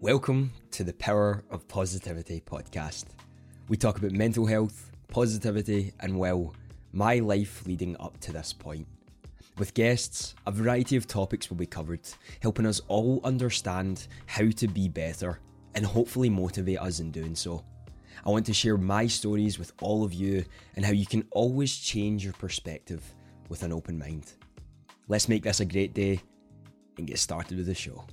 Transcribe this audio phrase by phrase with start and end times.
[0.00, 3.06] Welcome to the Power of Positivity podcast.
[3.68, 6.54] We talk about mental health, positivity, and well,
[6.92, 8.86] my life leading up to this point.
[9.56, 12.08] With guests, a variety of topics will be covered,
[12.40, 15.40] helping us all understand how to be better
[15.74, 17.64] and hopefully motivate us in doing so.
[18.24, 20.44] I want to share my stories with all of you
[20.76, 23.02] and how you can always change your perspective
[23.48, 24.34] with an open mind.
[25.08, 26.20] Let's make this a great day
[26.98, 28.04] and get started with the show.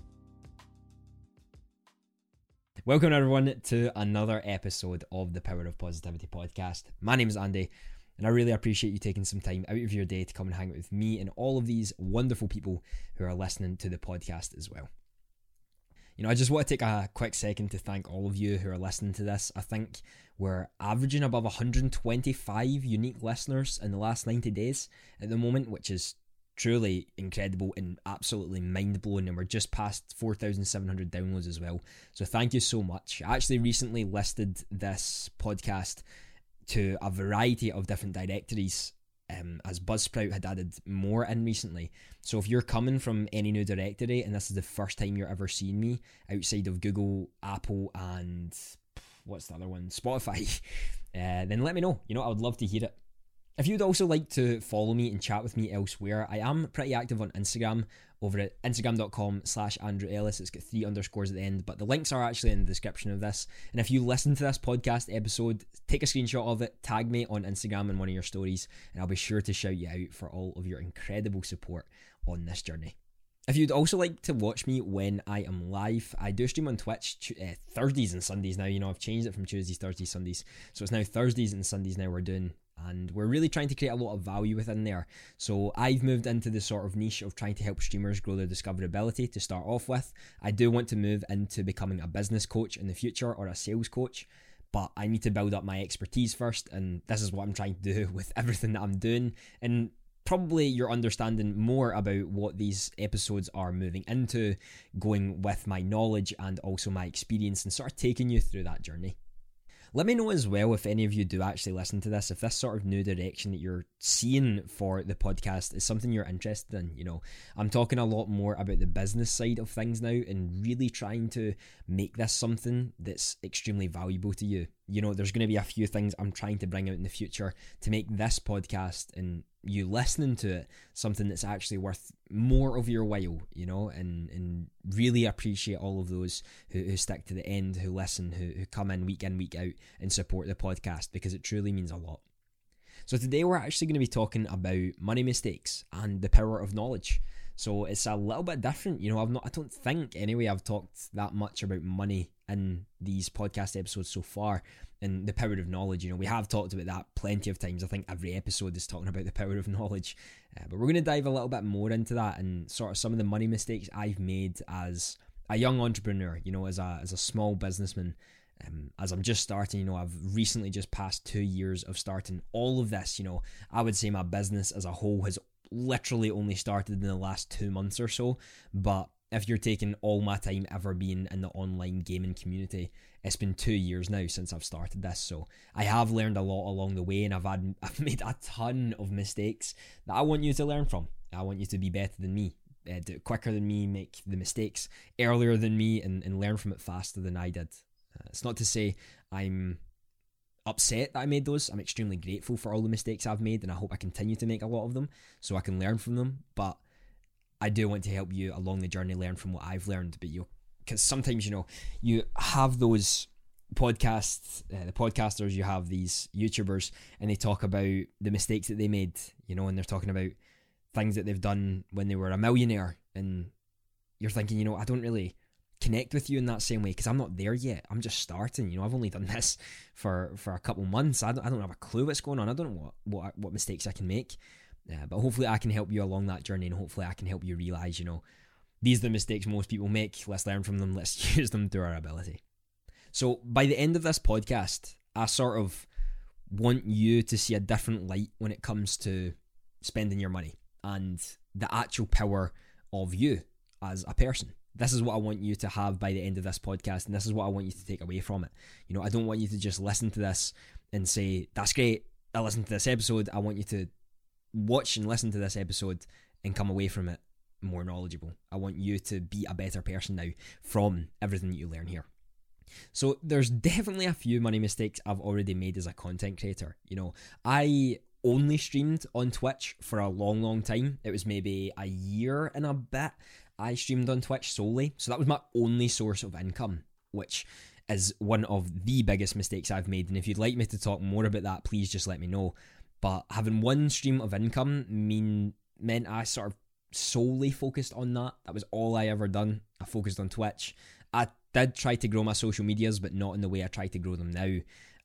[2.88, 6.84] Welcome, everyone, to another episode of the Power of Positivity podcast.
[7.02, 7.72] My name is Andy,
[8.20, 10.56] and I really appreciate you taking some time out of your day to come and
[10.56, 12.84] hang out with me and all of these wonderful people
[13.16, 14.88] who are listening to the podcast as well.
[16.16, 18.60] You know, I just want to take a quick second to thank all of you
[18.60, 19.52] who are listening to this.
[19.56, 20.02] I think
[20.38, 25.90] we're averaging above 125 unique listeners in the last 90 days at the moment, which
[25.90, 26.14] is
[26.56, 29.28] truly incredible and absolutely mind blowing.
[29.28, 31.82] And we're just past 4,700 downloads as well.
[32.14, 33.22] So thank you so much.
[33.26, 36.04] I actually recently listed this podcast
[36.68, 38.94] to a variety of different directories.
[39.28, 41.92] Um, as Buzzsprout had added more in recently.
[42.22, 45.28] So if you're coming from any new directory and this is the first time you're
[45.28, 46.00] ever seeing me
[46.32, 48.56] outside of Google, Apple, and
[49.26, 50.62] what's the other one, Spotify,
[51.16, 52.00] uh, then let me know.
[52.08, 52.96] You know, I would love to hear it.
[53.58, 56.94] If you'd also like to follow me and chat with me elsewhere, I am pretty
[56.94, 57.86] active on Instagram
[58.22, 60.42] over at instagram.com slash Andrew Ellis.
[60.42, 63.12] It's got three underscores at the end, but the links are actually in the description
[63.12, 63.48] of this.
[63.72, 67.26] And if you listen to this podcast episode, take a screenshot of it, tag me
[67.30, 70.14] on Instagram in one of your stories, and I'll be sure to shout you out
[70.14, 71.88] for all of your incredible support
[72.28, 72.98] on this journey.
[73.48, 76.76] If you'd also like to watch me when I am live, I do stream on
[76.76, 78.66] Twitch uh, Thursdays and Sundays now.
[78.66, 80.44] You know, I've changed it from Tuesdays, Thursdays, Sundays.
[80.74, 82.52] So it's now Thursdays and Sundays now we're doing
[82.88, 85.08] and we're really trying to create a lot of value within there.
[85.38, 88.48] So I've moved into the sort of niche of trying to help streamers grow their
[88.48, 90.14] discoverability to start off with.
[90.42, 93.56] I do want to move into becoming a business coach in the future or a
[93.56, 94.28] sales coach,
[94.72, 97.76] but I need to build up my expertise first, and this is what I'm trying
[97.76, 99.34] to do with everything that I'm doing.
[99.62, 99.92] And
[100.26, 104.56] probably you're understanding more about what these episodes are moving into,
[105.00, 108.82] going with my knowledge and also my experience, and sort of taking you through that
[108.82, 109.16] journey.
[109.94, 112.42] Let me know as well if any of you do actually listen to this, if
[112.42, 116.76] this sort of new direction that you're seeing for the podcast is something you're interested
[116.78, 116.92] in.
[116.96, 117.22] You know,
[117.56, 121.30] I'm talking a lot more about the business side of things now and really trying
[121.30, 121.54] to
[121.88, 124.68] make this something that's extremely valuable to you.
[124.88, 127.04] You know, there's going to be a few things I'm trying to bring out in
[127.04, 132.12] the future to make this podcast and you listening to it something that's actually worth
[132.30, 136.98] more of your while, you know, and and really appreciate all of those who, who
[136.98, 140.14] stick to the end, who listen, who, who come in week in, week out and
[140.14, 142.20] support the podcast because it truly means a lot.
[143.06, 146.74] So today we're actually going to be talking about money mistakes and the power of
[146.74, 147.22] knowledge.
[147.56, 149.22] So it's a little bit different, you know.
[149.22, 153.80] I've not, I don't think anyway, I've talked that much about money in these podcast
[153.80, 154.62] episodes so far
[155.02, 156.04] and the power of knowledge.
[156.04, 157.84] You know, we have talked about that plenty of times.
[157.84, 160.18] I think every episode is talking about the power of knowledge,
[160.58, 162.98] uh, but we're going to dive a little bit more into that and sort of
[162.98, 165.18] some of the money mistakes I've made as
[165.50, 166.40] a young entrepreneur.
[166.44, 168.16] You know, as a as a small businessman.
[168.66, 172.42] Um, as I'm just starting, you know, I've recently just passed two years of starting
[172.54, 173.20] all of this.
[173.20, 175.38] You know, I would say my business as a whole has
[175.72, 178.38] literally only started in the last two months or so,
[178.74, 182.92] but if you're taking all my time ever being in the online gaming community,
[183.24, 185.20] it's been two years now since I've started this.
[185.20, 188.36] So I have learned a lot along the way, and I've had I've made a
[188.42, 189.74] ton of mistakes
[190.08, 191.08] that I want you to learn from.
[191.34, 192.56] I want you to be better than me,
[192.90, 194.88] uh, do it quicker than me, make the mistakes
[195.20, 197.68] earlier than me, and, and learn from it faster than I did.
[198.16, 198.96] Uh, it's not to say
[199.32, 199.80] I'm
[200.66, 201.70] upset that I made those.
[201.70, 204.46] I'm extremely grateful for all the mistakes I've made, and I hope I continue to
[204.46, 205.10] make a lot of them
[205.40, 206.40] so I can learn from them.
[206.56, 206.78] But
[207.62, 210.18] I do want to help you along the journey learn from what I've learned.
[210.20, 210.48] But you,
[210.80, 211.66] because sometimes you know
[212.02, 213.28] you have those
[213.76, 218.78] podcasts, uh, the podcasters, you have these YouTubers, and they talk about the mistakes that
[218.78, 219.20] they made.
[219.48, 220.32] You know, and they're talking about
[220.94, 223.52] things that they've done when they were a millionaire, and
[224.20, 225.36] you're thinking, you know, I don't really
[225.86, 227.86] connect with you in that same way because I'm not there yet.
[227.92, 228.72] I'm just starting.
[228.72, 229.58] You know, I've only done this
[229.94, 231.22] for for a couple months.
[231.22, 232.50] I don't, I don't have a clue what's going on.
[232.50, 234.38] I don't know what what what mistakes I can make.
[234.92, 237.44] Uh, but hopefully, I can help you along that journey, and hopefully, I can help
[237.44, 238.22] you realize, you know,
[238.82, 240.24] these are the mistakes most people make.
[240.28, 240.94] Let's learn from them.
[240.94, 242.40] Let's use them to our ability.
[243.12, 245.88] So, by the end of this podcast, I sort of
[246.52, 249.34] want you to see a different light when it comes to
[249.82, 251.20] spending your money and
[251.56, 252.52] the actual power
[252.94, 253.42] of you
[253.82, 254.54] as a person.
[254.76, 257.16] This is what I want you to have by the end of this podcast, and
[257.16, 258.52] this is what I want you to take away from it.
[258.88, 260.54] You know, I don't want you to just listen to this
[260.92, 262.06] and say, That's great.
[262.34, 263.30] I listened to this episode.
[263.34, 263.88] I want you to
[264.54, 266.06] watch and listen to this episode
[266.44, 267.20] and come away from it
[267.62, 268.34] more knowledgeable.
[268.52, 270.30] I want you to be a better person now
[270.62, 272.06] from everything that you learn here.
[272.94, 276.76] So there's definitely a few money mistakes I've already made as a content creator.
[276.88, 277.14] You know,
[277.44, 281.00] I only streamed on Twitch for a long, long time.
[281.04, 283.12] It was maybe a year and a bit.
[283.58, 284.94] I streamed on Twitch solely.
[284.98, 287.46] So that was my only source of income, which
[287.88, 290.10] is one of the biggest mistakes I've made.
[290.10, 292.56] And if you'd like me to talk more about that, please just let me know.
[293.02, 296.56] But having one stream of income mean meant I sort of
[296.92, 298.34] solely focused on that.
[298.46, 299.62] That was all I ever done.
[299.82, 300.76] I focused on Twitch.
[301.14, 303.88] I did try to grow my social medias, but not in the way I try
[303.88, 304.60] to grow them now.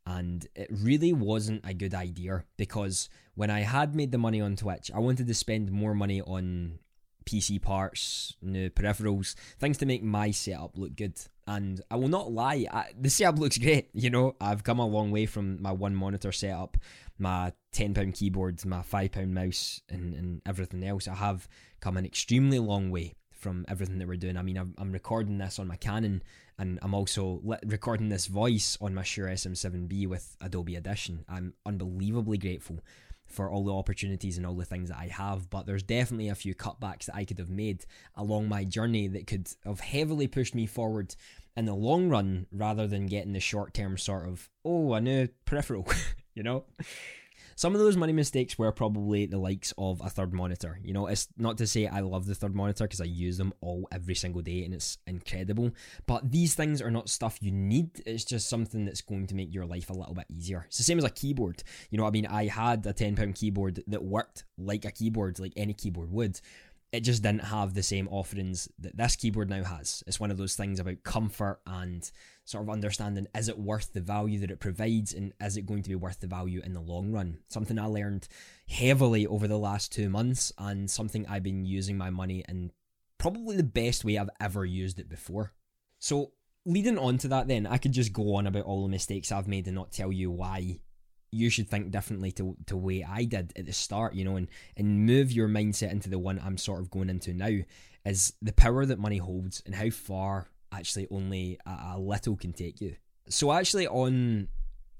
[0.07, 4.57] And it really wasn't a good idea because when I had made the money on
[4.57, 6.79] Twitch, I wanted to spend more money on
[7.25, 11.19] PC parts, new peripherals, things to make my setup look good.
[11.47, 13.89] And I will not lie, I, the setup looks great.
[13.95, 16.77] You know, I've come a long way from my one monitor setup,
[17.19, 21.09] my £10 keyboard, my £5 mouse, and, and everything else.
[21.09, 21.49] I have
[21.81, 24.37] come an extremely long way from everything that we're doing.
[24.37, 26.23] I mean, I'm, I'm recording this on my Canon,
[26.59, 31.25] and I'm also recording this voice on my Shure SM7B with Adobe Audition.
[31.29, 32.81] I'm unbelievably grateful
[33.31, 36.35] for all the opportunities and all the things that I have, but there's definitely a
[36.35, 37.85] few cutbacks that I could have made
[38.17, 41.15] along my journey that could have heavily pushed me forward
[41.57, 45.29] in the long run rather than getting the short term sort of, oh, a new
[45.45, 45.87] peripheral,
[46.35, 46.65] you know?
[47.61, 50.81] Some of those money mistakes were probably the likes of a third monitor.
[50.83, 53.53] You know, it's not to say I love the third monitor because I use them
[53.61, 55.73] all every single day and it's incredible.
[56.07, 58.01] But these things are not stuff you need.
[58.07, 60.65] It's just something that's going to make your life a little bit easier.
[60.69, 61.63] It's the same as a keyboard.
[61.91, 65.53] You know, I mean, I had a £10 keyboard that worked like a keyboard, like
[65.55, 66.41] any keyboard would
[66.93, 70.03] it just didn't have the same offerings that this keyboard now has.
[70.07, 72.11] It's one of those things about comfort and
[72.51, 75.83] sort of understanding is it worth the value that it provides and is it going
[75.83, 77.39] to be worth the value in the long run?
[77.49, 78.27] Something I learned
[78.69, 82.73] heavily over the last two months and something I've been using my money in
[83.19, 85.53] probably the best way I've ever used it before.
[86.01, 86.33] So,
[86.65, 89.49] leading on to that, then, I could just go on about all the mistakes I've
[89.49, 90.81] made and not tell you why
[91.31, 94.49] you should think differently to the way I did at the start, you know, and,
[94.77, 97.59] and move your mindset into the one I'm sort of going into now
[98.05, 102.53] is the power that money holds and how far actually only a, a little can
[102.53, 102.97] take you.
[103.29, 104.49] So actually on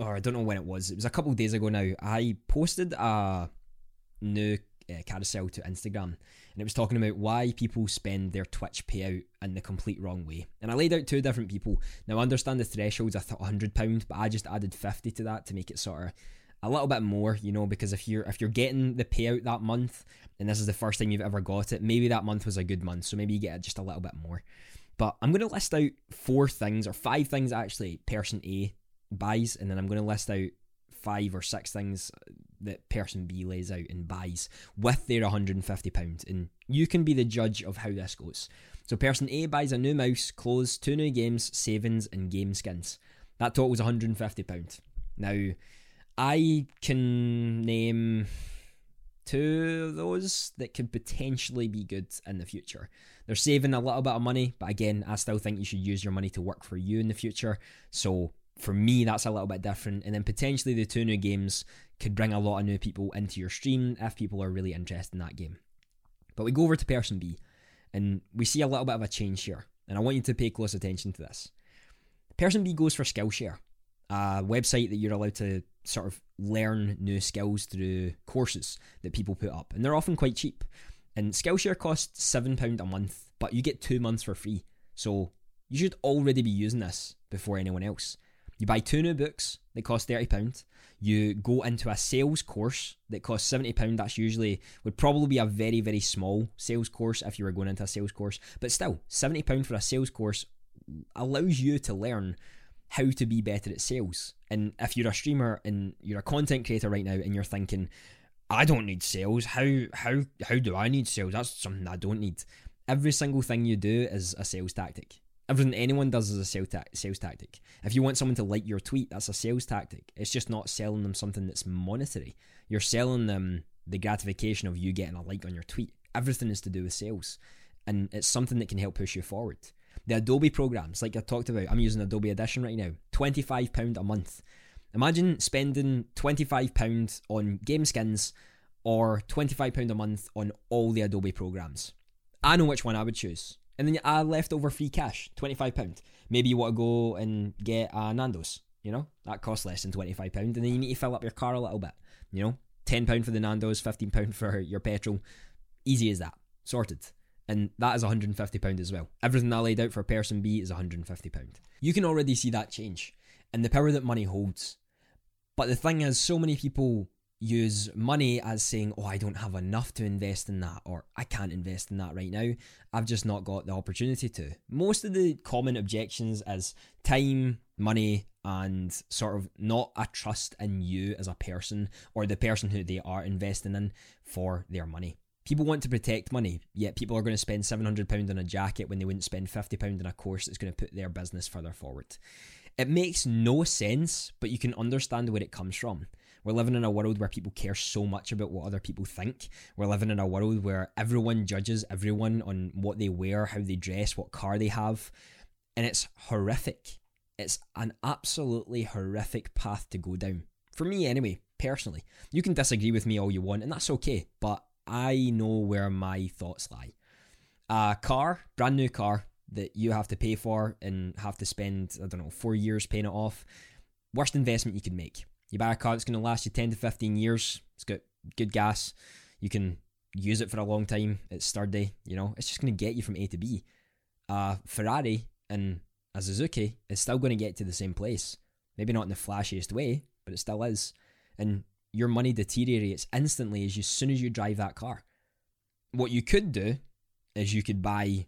[0.01, 1.93] or I don't know when it was, it was a couple of days ago now,
[2.01, 3.51] I posted a
[4.21, 4.59] new
[4.89, 9.23] uh, carousel to Instagram and it was talking about why people spend their Twitch payout
[9.43, 10.47] in the complete wrong way.
[10.61, 11.81] And I laid out two different people.
[12.07, 15.47] Now I understand the thresholds I thought £100, but I just added 50 to that
[15.47, 16.13] to make it sort of
[16.63, 19.63] a little bit more, you know, because if you're if you're getting the payout that
[19.63, 20.05] month
[20.39, 22.65] and this is the first time you've ever got it, maybe that month was a
[22.65, 24.43] good month, so maybe you get just a little bit more.
[25.01, 28.75] But I'm going to list out four things or five things actually person A
[29.11, 30.51] buys, and then I'm going to list out
[30.93, 36.29] five or six things uh, that person B lays out and buys with their £150.
[36.29, 38.51] And you can be the judge of how this goes.
[38.89, 42.99] So, person A buys a new mouse, clothes, two new games, savings, and game skins.
[43.39, 44.81] That total was £150.
[45.17, 45.55] Now,
[46.19, 48.27] I can name
[49.25, 52.91] two of those that could potentially be good in the future.
[53.31, 56.03] They're saving a little bit of money, but again, I still think you should use
[56.03, 57.61] your money to work for you in the future.
[57.93, 60.03] So, for me, that's a little bit different.
[60.05, 61.65] And then potentially the two new games
[62.01, 65.15] could bring a lot of new people into your stream if people are really interested
[65.15, 65.59] in that game.
[66.35, 67.39] But we go over to person B,
[67.95, 69.65] and we see a little bit of a change here.
[69.87, 71.53] And I want you to pay close attention to this.
[72.37, 73.59] Person B goes for Skillshare,
[74.11, 79.37] a website that you're allowed to sort of learn new skills through courses that people
[79.37, 79.73] put up.
[79.73, 80.65] And they're often quite cheap.
[81.21, 84.65] And Skillshare costs £7 a month, but you get two months for free.
[84.95, 85.33] So
[85.69, 88.17] you should already be using this before anyone else.
[88.57, 90.65] You buy two new books that cost £30.
[90.99, 93.99] You go into a sales course that costs £70.
[93.99, 97.69] That's usually, would probably be a very, very small sales course if you were going
[97.69, 98.41] into a sales course.
[98.59, 100.47] But still, £70 for a sales course
[101.15, 102.37] allows you to learn
[102.89, 104.33] how to be better at sales.
[104.51, 107.91] And if you're a streamer and you're a content creator right now and you're thinking,
[108.51, 111.33] I don't need sales, how how how do I need sales?
[111.33, 112.43] That's something I don't need.
[112.89, 115.21] Every single thing you do is a sales tactic.
[115.49, 117.61] Everything anyone does is a sales, ta- sales tactic.
[117.85, 120.13] If you want someone to like your tweet, that's a sales tactic.
[120.17, 122.37] It's just not selling them something that's monetary.
[122.69, 125.93] You're selling them the gratification of you getting a like on your tweet.
[126.15, 127.39] Everything is to do with sales.
[127.87, 129.59] And it's something that can help push you forward.
[130.07, 134.03] The Adobe programs, like I talked about, I'm using Adobe Audition right now, £25 a
[134.03, 134.43] month.
[134.95, 138.33] Imagine spending £25 on game skins
[138.83, 141.93] or £25 a month on all the Adobe programs.
[142.43, 145.55] I know which one I would choose and then I left over free cash, twenty
[145.55, 146.03] five pound.
[146.29, 148.61] Maybe you want to go and get a Nando's.
[148.83, 151.15] You know that costs less than twenty five pound, and then you need to fill
[151.15, 151.93] up your car a little bit.
[152.31, 155.23] You know, ten pound for the Nando's, fifteen pound for your petrol.
[155.87, 157.07] Easy as that, sorted.
[157.49, 159.09] And that is £150 as well.
[159.25, 161.49] Everything I laid out for person B is £150.
[161.81, 163.13] You can already see that change
[163.53, 164.77] and the power that money holds.
[165.61, 169.55] But the thing is, so many people use money as saying, oh, I don't have
[169.55, 172.55] enough to invest in that, or I can't invest in that right now.
[172.95, 174.53] I've just not got the opportunity to.
[174.71, 176.75] Most of the common objections is
[177.05, 182.39] time, money, and sort of not a trust in you as a person or the
[182.39, 183.93] person who they are investing in
[184.25, 185.19] for their money.
[185.45, 188.89] People want to protect money, yet people are going to spend £700 on a jacket
[188.89, 191.75] when they wouldn't spend £50 on a course that's going to put their business further
[191.75, 192.17] forward.
[192.79, 196.07] It makes no sense, but you can understand where it comes from.
[196.45, 199.49] We're living in a world where people care so much about what other people think.
[199.77, 203.77] We're living in a world where everyone judges everyone on what they wear, how they
[203.77, 205.11] dress, what car they have.
[205.77, 206.99] And it's horrific.
[207.39, 210.45] It's an absolutely horrific path to go down.
[210.75, 212.05] For me, anyway, personally.
[212.33, 215.91] You can disagree with me all you want, and that's okay, but I know where
[215.91, 216.93] my thoughts lie.
[217.69, 221.99] A car, brand new car, that you have to pay for and have to spend,
[222.03, 223.45] I don't know, four years paying it off.
[224.15, 225.25] Worst investment you can make.
[225.51, 227.61] You buy a car that's going to last you 10 to 15 years.
[227.75, 228.01] It's got
[228.37, 228.95] good gas.
[229.41, 229.79] You can
[230.15, 231.19] use it for a long time.
[231.31, 231.93] It's sturdy.
[232.05, 233.65] You know, it's just going to get you from A to B.
[234.29, 235.81] A Ferrari and
[236.15, 238.37] a Suzuki is still going to get to the same place.
[238.77, 240.95] Maybe not in the flashiest way, but it still is.
[241.39, 245.03] And your money deteriorates instantly as, soon as you drive that car.
[245.93, 246.77] What you could do
[247.35, 248.27] is you could buy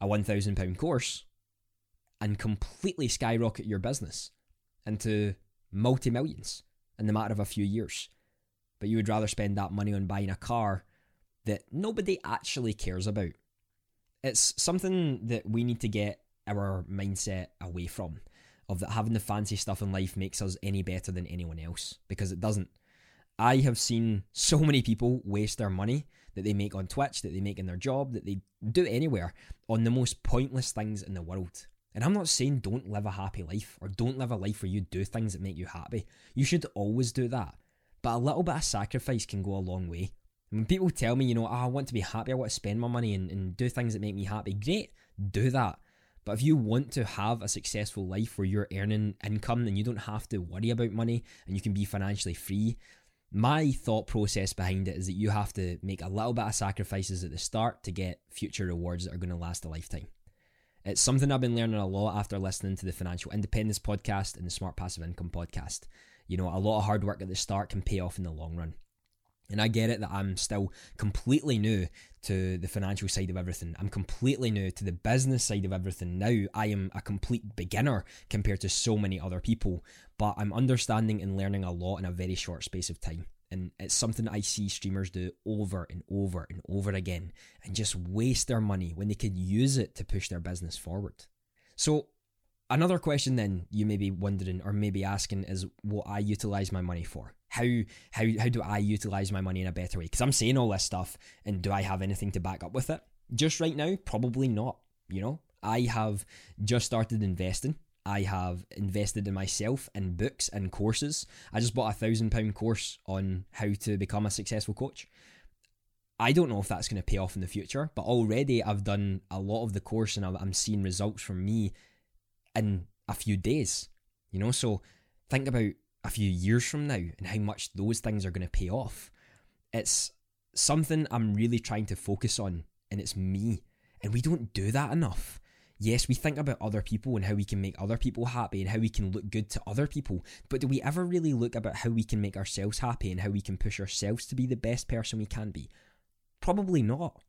[0.00, 1.24] a £1,000 course
[2.20, 4.30] and completely skyrocket your business
[4.86, 5.34] into
[5.72, 6.62] multi millions
[6.98, 8.08] in the matter of a few years.
[8.78, 10.84] But you would rather spend that money on buying a car
[11.46, 13.32] that nobody actually cares about.
[14.22, 18.20] It's something that we need to get our mindset away from
[18.68, 21.98] of that having the fancy stuff in life makes us any better than anyone else
[22.08, 22.68] because it doesn't.
[23.40, 27.32] I have seen so many people waste their money that they make on Twitch, that
[27.32, 29.32] they make in their job, that they do anywhere
[29.66, 31.66] on the most pointless things in the world.
[31.94, 34.68] And I'm not saying don't live a happy life or don't live a life where
[34.68, 36.04] you do things that make you happy.
[36.34, 37.54] You should always do that.
[38.02, 40.12] But a little bit of sacrifice can go a long way.
[40.50, 42.50] And when people tell me, you know, oh, I want to be happy, I want
[42.50, 44.92] to spend my money and, and do things that make me happy, great,
[45.30, 45.78] do that.
[46.24, 49.84] But if you want to have a successful life where you're earning income and you
[49.84, 52.76] don't have to worry about money and you can be financially free,
[53.32, 56.54] my thought process behind it is that you have to make a little bit of
[56.54, 60.08] sacrifices at the start to get future rewards that are going to last a lifetime.
[60.84, 64.46] It's something I've been learning a lot after listening to the Financial Independence podcast and
[64.46, 65.82] the Smart Passive Income podcast.
[66.26, 68.30] You know, a lot of hard work at the start can pay off in the
[68.30, 68.74] long run.
[69.50, 71.86] And I get it that I'm still completely new
[72.22, 73.74] to the financial side of everything.
[73.78, 76.46] I'm completely new to the business side of everything now.
[76.54, 79.84] I am a complete beginner compared to so many other people,
[80.18, 83.26] but I'm understanding and learning a lot in a very short space of time.
[83.50, 87.32] And it's something I see streamers do over and over and over again
[87.64, 91.14] and just waste their money when they could use it to push their business forward.
[91.74, 92.06] So,
[92.68, 96.80] another question then you may be wondering or maybe asking is what I utilize my
[96.80, 97.34] money for.
[97.50, 97.66] How
[98.10, 100.04] how how do I utilize my money in a better way?
[100.04, 102.90] Because I'm saying all this stuff and do I have anything to back up with
[102.90, 103.00] it?
[103.34, 104.78] Just right now, probably not.
[105.08, 106.24] You know, I have
[106.64, 107.76] just started investing
[108.06, 111.26] I have invested in myself in books and courses.
[111.52, 115.06] I just bought a thousand pound course on how to become a successful coach.
[116.18, 118.84] I don't know if that's going to pay off in the future, but already I've
[118.84, 121.72] done a lot of the course and I'm seeing results from me
[122.54, 123.88] in a few days.
[124.30, 124.82] You know, so
[125.28, 125.72] think about
[126.04, 129.10] a few years from now and how much those things are going to pay off.
[129.72, 130.12] It's
[130.54, 133.62] something I'm really trying to focus on, and it's me.
[134.02, 135.40] And we don't do that enough
[135.80, 138.70] yes, we think about other people and how we can make other people happy and
[138.70, 141.76] how we can look good to other people, but do we ever really look about
[141.76, 144.56] how we can make ourselves happy and how we can push ourselves to be the
[144.56, 145.68] best person we can be?
[146.40, 147.22] Probably not.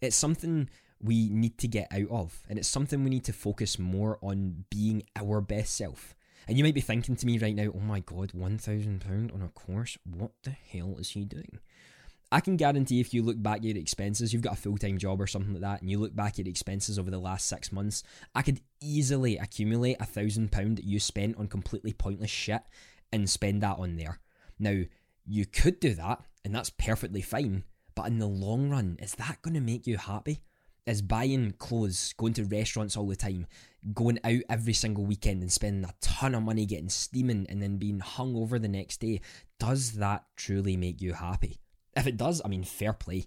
[0.00, 0.70] It's something
[1.02, 4.64] we need to get out of, and it's something we need to focus more on
[4.70, 6.14] being our best self.
[6.48, 9.48] And you might be thinking to me right now, oh my god, £1,000 on a
[9.48, 9.98] course?
[10.04, 11.58] What the hell is he doing?
[12.30, 14.98] I can guarantee if you look back at your expenses, you've got a full time
[14.98, 17.70] job or something like that, and you look back at expenses over the last six
[17.72, 18.02] months,
[18.34, 22.62] I could easily accumulate a thousand pound that you spent on completely pointless shit
[23.12, 24.20] and spend that on there.
[24.58, 24.82] Now,
[25.24, 29.42] you could do that, and that's perfectly fine, but in the long run, is that
[29.42, 30.42] going to make you happy?
[30.86, 33.46] Is buying clothes, going to restaurants all the time,
[33.92, 37.76] going out every single weekend and spending a ton of money getting steaming and then
[37.76, 39.20] being hung over the next day,
[39.58, 41.58] does that truly make you happy?
[41.96, 43.26] If it does, I mean, fair play.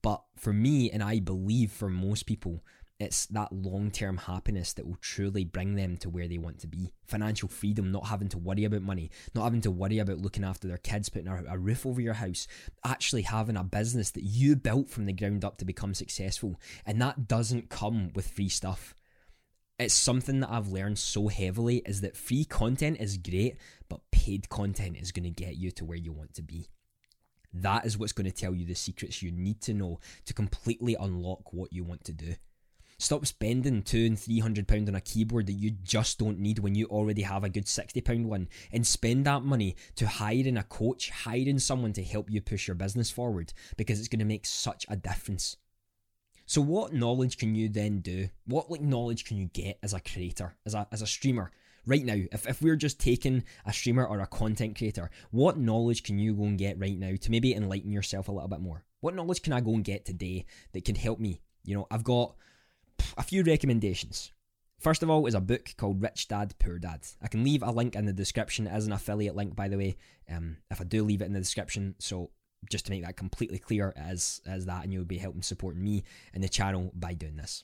[0.00, 2.62] But for me, and I believe for most people,
[3.02, 6.68] It's that long term happiness that will truly bring them to where they want to
[6.68, 6.92] be.
[7.04, 10.68] Financial freedom, not having to worry about money, not having to worry about looking after
[10.68, 12.46] their kids, putting a, a roof over your house,
[12.84, 16.60] actually having a business that you built from the ground up to become successful.
[16.86, 18.94] And that doesn't come with free stuff.
[19.80, 23.56] It's something that I've learned so heavily is that free content is great,
[23.88, 26.68] but paid content is going to get you to where you want to be.
[27.52, 30.94] That is what's going to tell you the secrets you need to know to completely
[30.94, 32.36] unlock what you want to do.
[33.02, 36.60] Stop spending two and three hundred pound on a keyboard that you just don't need
[36.60, 40.56] when you already have a good sixty pound one, and spend that money to hiring
[40.56, 44.24] a coach, hiring someone to help you push your business forward because it's going to
[44.24, 45.56] make such a difference.
[46.46, 48.28] So, what knowledge can you then do?
[48.46, 51.50] What like knowledge can you get as a creator, as a as a streamer?
[51.84, 56.04] Right now, if, if we're just taking a streamer or a content creator, what knowledge
[56.04, 58.84] can you go and get right now to maybe enlighten yourself a little bit more?
[59.00, 61.40] What knowledge can I go and get today that can help me?
[61.64, 62.36] You know, I've got
[63.16, 64.32] a few recommendations.
[64.78, 67.02] First of all, is a book called Rich Dad Poor Dad.
[67.22, 69.96] I can leave a link in the description as an affiliate link, by the way.
[70.28, 72.30] Um, if I do leave it in the description, so
[72.68, 76.02] just to make that completely clear as as that, and you'll be helping supporting me
[76.34, 77.62] and the channel by doing this.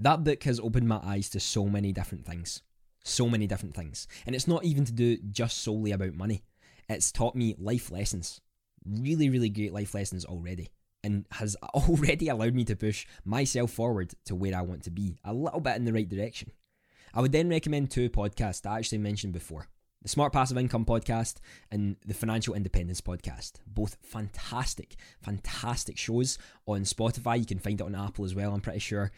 [0.00, 2.62] That book has opened my eyes to so many different things,
[3.04, 6.42] so many different things, and it's not even to do just solely about money.
[6.88, 8.40] It's taught me life lessons,
[8.84, 10.70] really, really great life lessons already
[11.06, 15.16] and has already allowed me to push myself forward to where I want to be,
[15.24, 16.50] a little bit in the right direction.
[17.14, 19.68] I would then recommend two podcasts I actually mentioned before
[20.02, 21.36] the Smart Passive Income podcast
[21.72, 23.54] and the Financial Independence podcast.
[23.66, 27.38] Both fantastic, fantastic shows on Spotify.
[27.38, 29.10] You can find it on Apple as well, I'm pretty sure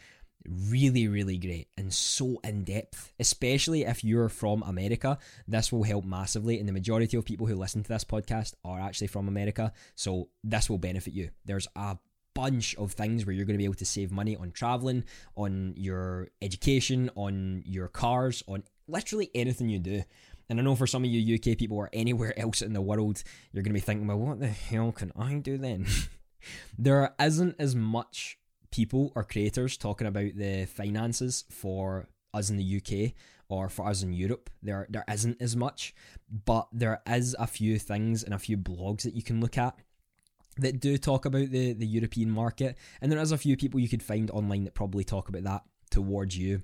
[0.47, 3.11] really, really great and so in depth.
[3.19, 5.17] Especially if you're from America,
[5.47, 6.59] this will help massively.
[6.59, 10.29] And the majority of people who listen to this podcast are actually from America, so
[10.43, 11.29] this will benefit you.
[11.45, 11.97] There's a
[12.33, 15.03] bunch of things where you're going to be able to save money on traveling,
[15.35, 20.03] on your education, on your cars, on literally anything you do.
[20.49, 23.23] And I know for some of you UK people or anywhere else in the world,
[23.51, 25.85] you're going to be thinking, well, what the hell can I do then?
[26.77, 28.38] there isn't as much
[28.71, 33.13] people or creators talking about the finances for us in the UK
[33.49, 34.49] or for us in Europe.
[34.61, 35.93] There there isn't as much,
[36.45, 39.75] but there is a few things and a few blogs that you can look at
[40.57, 42.77] that do talk about the, the European market.
[43.01, 45.63] And there is a few people you could find online that probably talk about that
[45.89, 46.63] towards you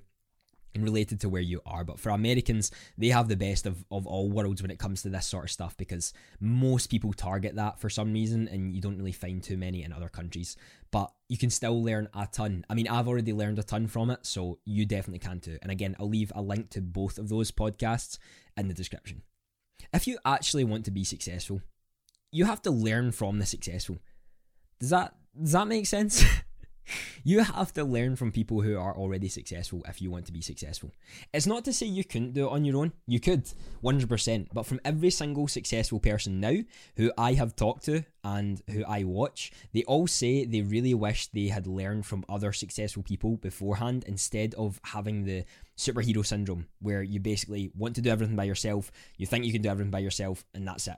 [0.76, 1.82] and related to where you are.
[1.82, 5.08] But for Americans, they have the best of, of all worlds when it comes to
[5.08, 8.98] this sort of stuff because most people target that for some reason and you don't
[8.98, 10.56] really find too many in other countries.
[10.92, 12.64] But you can still learn a ton.
[12.70, 15.58] I mean, I've already learned a ton from it, so you definitely can too.
[15.62, 18.18] And again, I'll leave a link to both of those podcasts
[18.56, 19.22] in the description.
[19.92, 21.62] If you actually want to be successful,
[22.30, 23.98] you have to learn from the successful.
[24.78, 26.24] Does that does that make sense?
[27.24, 30.40] you have to learn from people who are already successful if you want to be
[30.40, 30.92] successful.
[31.32, 32.92] It's not to say you couldn't do it on your own.
[33.06, 33.44] You could,
[33.82, 34.48] 100%.
[34.52, 36.56] But from every single successful person now
[36.96, 41.28] who I have talked to and who I watch, they all say they really wish
[41.28, 45.44] they had learned from other successful people beforehand instead of having the
[45.76, 49.62] superhero syndrome where you basically want to do everything by yourself, you think you can
[49.62, 50.96] do everything by yourself, and that's it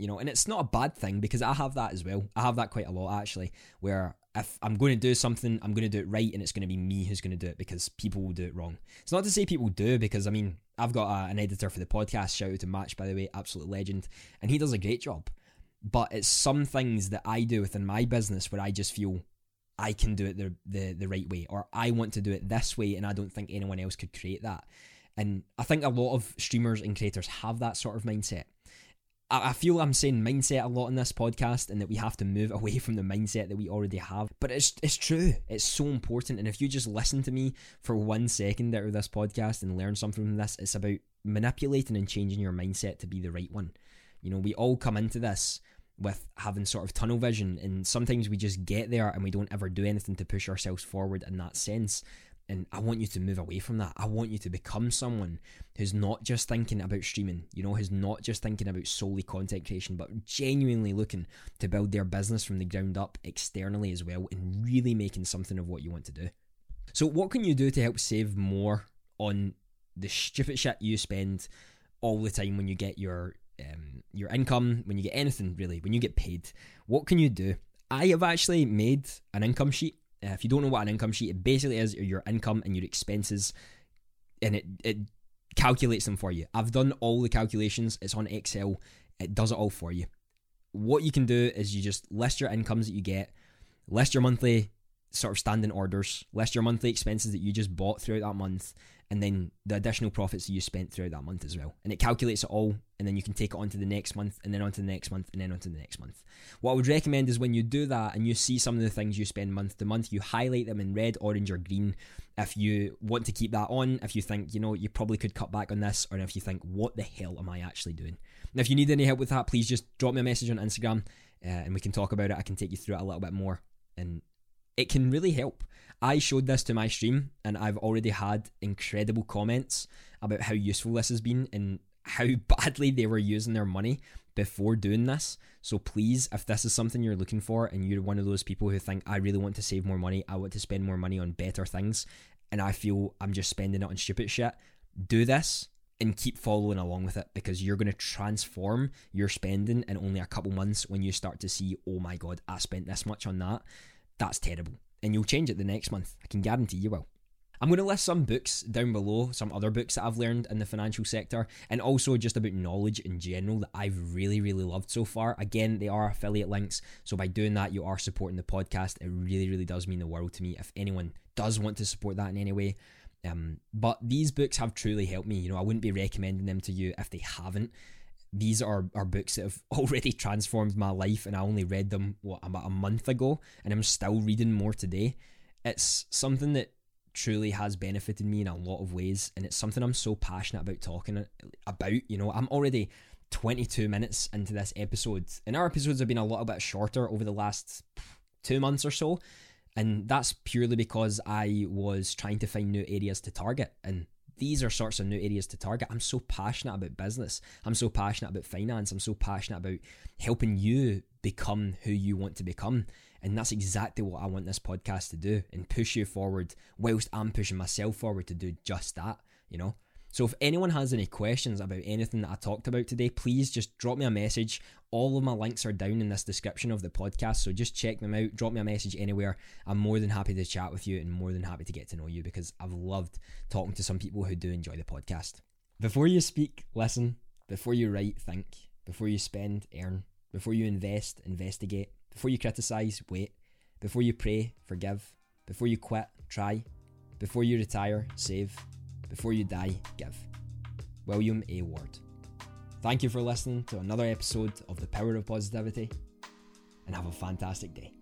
[0.00, 2.26] you know, and it's not a bad thing because I have that as well.
[2.34, 5.72] I have that quite a lot actually, where if I'm going to do something, I'm
[5.72, 7.48] going to do it right, and it's going to be me who's going to do
[7.48, 8.78] it because people will do it wrong.
[9.02, 11.80] It's not to say people do, because I mean, I've got a, an editor for
[11.80, 12.36] the podcast.
[12.36, 14.08] Shout out to Match, by the way, absolute legend,
[14.40, 15.28] and he does a great job.
[15.82, 19.20] But it's some things that I do within my business where I just feel
[19.78, 22.48] I can do it the the, the right way, or I want to do it
[22.48, 24.64] this way, and I don't think anyone else could create that.
[25.16, 28.44] And I think a lot of streamers and creators have that sort of mindset.
[29.30, 32.24] I feel I'm saying mindset a lot in this podcast and that we have to
[32.24, 34.28] move away from the mindset that we already have.
[34.40, 35.34] But it's it's true.
[35.48, 36.38] It's so important.
[36.38, 39.78] And if you just listen to me for one second out of this podcast and
[39.78, 43.50] learn something from this, it's about manipulating and changing your mindset to be the right
[43.52, 43.70] one.
[44.20, 45.60] You know, we all come into this
[45.98, 49.52] with having sort of tunnel vision and sometimes we just get there and we don't
[49.52, 52.02] ever do anything to push ourselves forward in that sense
[52.50, 53.92] and I want you to move away from that.
[53.96, 55.38] I want you to become someone
[55.78, 59.64] who's not just thinking about streaming, you know, who's not just thinking about solely content
[59.64, 61.28] creation, but genuinely looking
[61.60, 65.60] to build their business from the ground up externally as well and really making something
[65.60, 66.28] of what you want to do.
[66.92, 68.84] So, what can you do to help save more
[69.18, 69.54] on
[69.96, 71.46] the stupid shit you spend
[72.00, 75.78] all the time when you get your um, your income, when you get anything really,
[75.78, 76.50] when you get paid?
[76.86, 77.54] What can you do?
[77.92, 81.12] I have actually made an income sheet uh, if you don't know what an income
[81.12, 83.52] sheet, it basically is your income and your expenses,
[84.42, 84.98] and it it
[85.56, 86.46] calculates them for you.
[86.54, 87.98] I've done all the calculations.
[88.00, 88.80] It's on Excel.
[89.18, 90.06] It does it all for you.
[90.72, 93.32] What you can do is you just list your incomes that you get,
[93.88, 94.70] list your monthly
[95.10, 98.72] sort of standing orders, list your monthly expenses that you just bought throughout that month,
[99.10, 101.74] and then the additional profits you spent throughout that month as well.
[101.82, 104.14] And it calculates it all, and then you can take it on to the next
[104.14, 106.22] month, and then on to the next month, and then on to the next month.
[106.60, 108.90] What I would recommend is when you do that and you see some of the
[108.90, 111.96] things you spend month to month, you highlight them in red, orange, or green.
[112.38, 115.34] If you want to keep that on, if you think, you know, you probably could
[115.34, 118.16] cut back on this, or if you think, what the hell am I actually doing?
[118.52, 120.58] And if you need any help with that, please just drop me a message on
[120.58, 121.04] Instagram,
[121.44, 122.36] uh, and we can talk about it.
[122.38, 123.60] I can take you through it a little bit more,
[123.96, 124.22] and
[124.76, 125.64] it can really help.
[126.02, 129.86] I showed this to my stream and I've already had incredible comments
[130.22, 134.00] about how useful this has been and how badly they were using their money
[134.34, 135.36] before doing this.
[135.60, 138.70] So please, if this is something you're looking for and you're one of those people
[138.70, 141.18] who think, I really want to save more money, I want to spend more money
[141.18, 142.06] on better things,
[142.50, 144.54] and I feel I'm just spending it on stupid shit,
[145.06, 145.68] do this
[146.00, 150.20] and keep following along with it because you're going to transform your spending in only
[150.20, 153.26] a couple months when you start to see, oh my god, I spent this much
[153.26, 153.62] on that.
[154.18, 156.16] That's terrible and you'll change it the next month.
[156.22, 157.06] I can guarantee you will.
[157.62, 160.58] I'm going to list some books down below, some other books that I've learned in
[160.58, 164.90] the financial sector, and also just about knowledge in general that I've really, really loved
[164.90, 165.36] so far.
[165.38, 168.96] Again, they are affiliate links, so by doing that, you are supporting the podcast.
[169.02, 170.56] It really, really does mean the world to me.
[170.58, 172.76] If anyone does want to support that in any way,
[173.26, 175.36] um, but these books have truly helped me.
[175.36, 177.72] You know, I wouldn't be recommending them to you if they haven't
[178.32, 182.16] these are, are books that have already transformed my life and I only read them
[182.22, 185.16] what about a month ago and I'm still reading more today.
[185.64, 186.72] It's something that
[187.12, 190.62] truly has benefited me in a lot of ways and it's something I'm so passionate
[190.62, 191.26] about talking
[191.66, 192.30] about, you know.
[192.30, 192.90] I'm already
[193.30, 197.24] 22 minutes into this episode and our episodes have been a little bit shorter over
[197.24, 197.82] the last
[198.44, 199.20] 2 months or so
[199.76, 204.06] and that's purely because I was trying to find new areas to target and
[204.40, 205.88] these are sorts of new areas to target.
[205.90, 207.40] I'm so passionate about business.
[207.64, 208.90] I'm so passionate about finance.
[208.90, 209.78] I'm so passionate about
[210.18, 212.86] helping you become who you want to become.
[213.22, 217.08] And that's exactly what I want this podcast to do and push you forward whilst
[217.12, 219.18] I'm pushing myself forward to do just that,
[219.50, 219.76] you know?
[220.12, 223.78] So if anyone has any questions about anything that I talked about today, please just
[223.78, 224.60] drop me a message.
[224.90, 228.00] All of my links are down in this description of the podcast, so just check
[228.00, 228.34] them out.
[228.34, 229.36] Drop me a message anywhere.
[229.66, 231.96] I'm more than happy to chat with you and more than happy to get to
[231.96, 233.18] know you because I've loved
[233.50, 235.40] talking to some people who do enjoy the podcast.
[235.78, 237.16] Before you speak, listen.
[237.46, 238.46] Before you write, think.
[238.84, 240.02] Before you spend, earn.
[240.32, 241.90] Before you invest, investigate.
[242.12, 243.32] Before you criticize, wait.
[243.80, 245.14] Before you pray, forgive.
[245.46, 246.64] Before you quit, try.
[247.18, 248.56] Before you retire, save.
[249.10, 250.16] Before you die, give.
[251.04, 251.62] William A.
[251.62, 251.98] Ward.
[252.80, 255.90] Thank you for listening to another episode of The Power of Positivity,
[256.86, 257.92] and have a fantastic day.